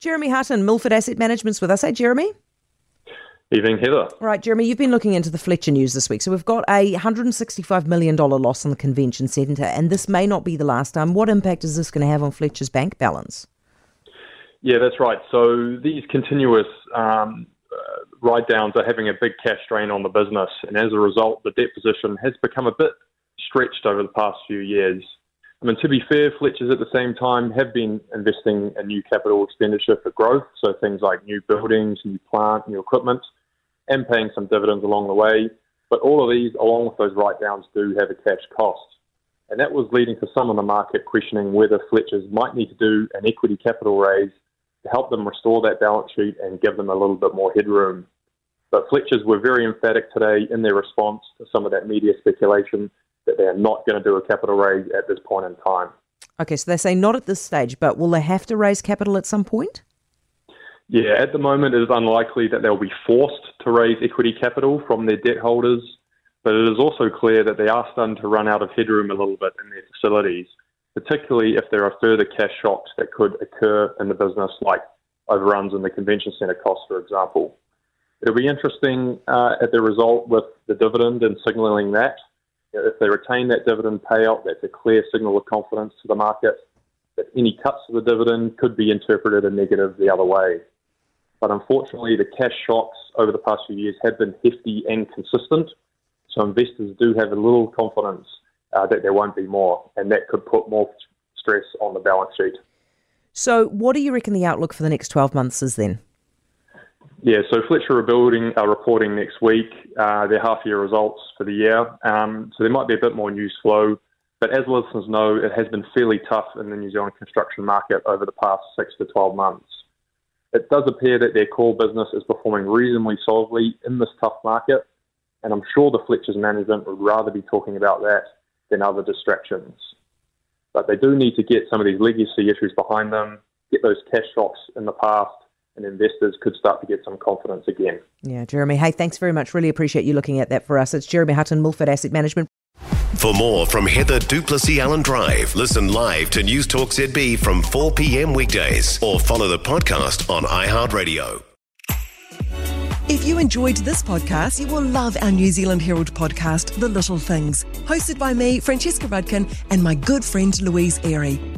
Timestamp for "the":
5.28-5.38, 8.70-8.76, 10.56-10.64, 20.04-20.10, 21.42-21.50, 24.02-24.08, 26.78-26.86, 35.08-35.14, 40.56-40.62, 61.32-61.38, 74.08-74.14, 75.82-75.90, 79.72-79.82, 80.66-80.74, 86.08-86.14, 87.94-88.02, 89.98-90.10, 92.16-92.26, 93.32-93.38, 101.94-102.00, 104.34-104.44, 104.82-104.88, 111.44-111.52, 116.70-116.76, 118.24-118.32, 125.90-126.02, 134.84-134.92, 149.48-149.58, 156.78-156.88